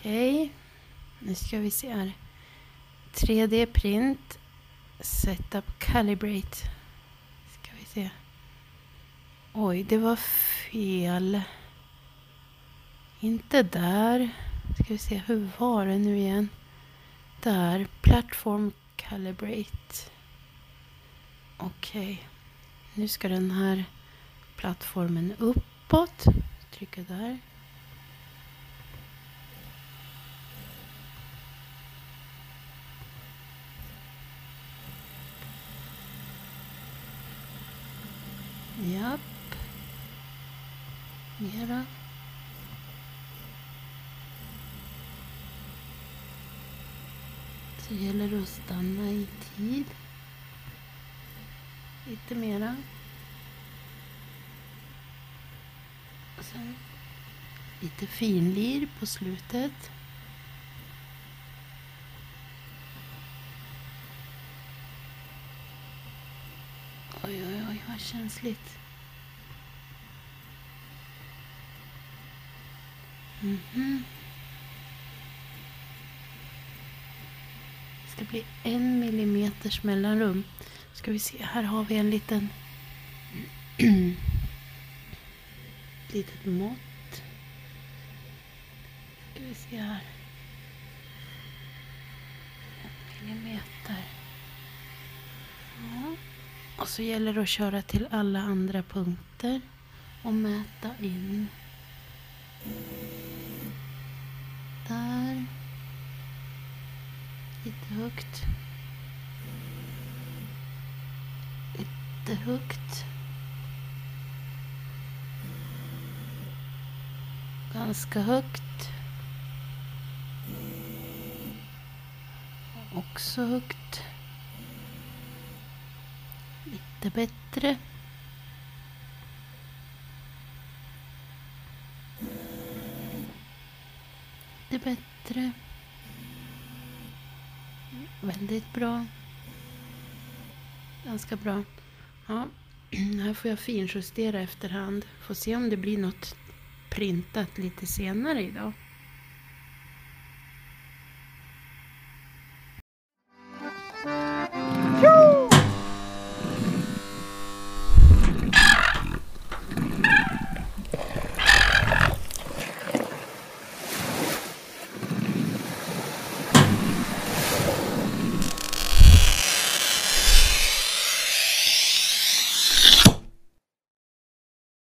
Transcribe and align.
Okej. 0.00 0.52
Nu 1.18 1.34
ska 1.34 1.58
vi 1.58 1.70
se 1.70 1.92
här. 1.92 2.12
3D 3.14 3.66
print. 3.66 4.38
Setup 5.00 5.78
calibrate. 5.78 6.56
Ska 7.52 7.70
vi 7.78 7.84
se. 7.84 8.10
Oj, 9.52 9.82
det 9.82 9.98
var 9.98 10.16
fel. 10.16 11.40
Inte 13.20 13.62
där. 13.62 14.30
Ska 14.74 14.84
vi 14.88 14.98
se, 14.98 15.22
hur 15.26 15.48
var 15.58 15.86
det 15.86 15.98
nu 15.98 16.18
igen? 16.18 16.48
Där, 17.42 17.86
platform 18.02 18.72
calibrate. 18.96 20.10
Okej. 21.56 22.28
Nu 22.94 23.08
ska 23.08 23.28
den 23.28 23.50
här 23.50 23.84
plattformen 24.56 25.34
uppåt. 25.38 26.24
Trycka 26.70 27.02
där. 27.02 27.38
Japp. 38.96 39.20
Mera. 41.38 41.86
Så 47.78 47.94
gäller 47.94 48.28
det 48.28 48.42
att 48.42 48.48
stanna 48.48 49.10
i 49.10 49.26
tid. 49.56 49.84
Lite 52.06 52.34
mera. 52.34 52.76
Och 56.38 56.44
sen 56.44 56.76
lite 57.80 58.06
finlir 58.06 58.88
på 58.98 59.06
slutet. 59.06 59.90
Oj, 67.24 67.44
oj, 67.46 67.64
oj, 67.70 67.82
vad 67.88 68.00
känsligt. 68.00 68.78
Det 78.04 78.10
ska 78.10 78.24
bli 78.24 78.44
en 78.62 79.00
millimeters 79.00 79.82
mellanrum. 79.82 80.44
Ska 80.92 81.12
vi 81.12 81.18
se, 81.18 81.42
här 81.42 81.62
har 81.62 81.84
vi 81.84 81.96
en 81.96 82.10
liten... 82.10 82.48
litet 86.12 86.46
mått. 86.46 87.22
Ska 89.34 89.44
vi 89.44 89.54
se 89.54 89.76
här. 89.76 90.00
En 92.82 92.90
millimeter. 93.28 94.04
Ja. 95.78 96.16
Och 96.78 96.88
så 96.88 97.02
gäller 97.02 97.34
det 97.34 97.42
att 97.42 97.48
köra 97.48 97.82
till 97.82 98.08
alla 98.10 98.40
andra 98.40 98.82
punkter 98.82 99.60
och 100.22 100.34
mäta 100.34 100.90
in. 101.00 101.48
Där. 104.88 105.46
Lite 107.64 107.94
högt. 107.94 108.42
Lite 111.78 112.34
högt. 112.34 113.04
Ganska 117.72 118.20
högt. 118.20 118.90
Också 122.94 123.44
högt. 123.44 124.02
Lite 126.64 127.10
bättre. 127.10 127.76
Lite 134.76 134.96
bättre. 134.96 135.50
Väldigt 138.20 138.72
bra. 138.74 139.06
Ganska 141.04 141.36
bra. 141.36 141.62
Ja, 142.26 142.46
här 143.22 143.34
får 143.34 143.48
jag 143.50 143.58
finjustera 143.58 144.40
efterhand. 144.40 145.04
Får 145.20 145.34
se 145.34 145.56
om 145.56 145.70
det 145.70 145.76
blir 145.76 145.98
något 145.98 146.36
printat 146.90 147.58
lite 147.58 147.86
senare 147.86 148.42
idag. 148.42 148.72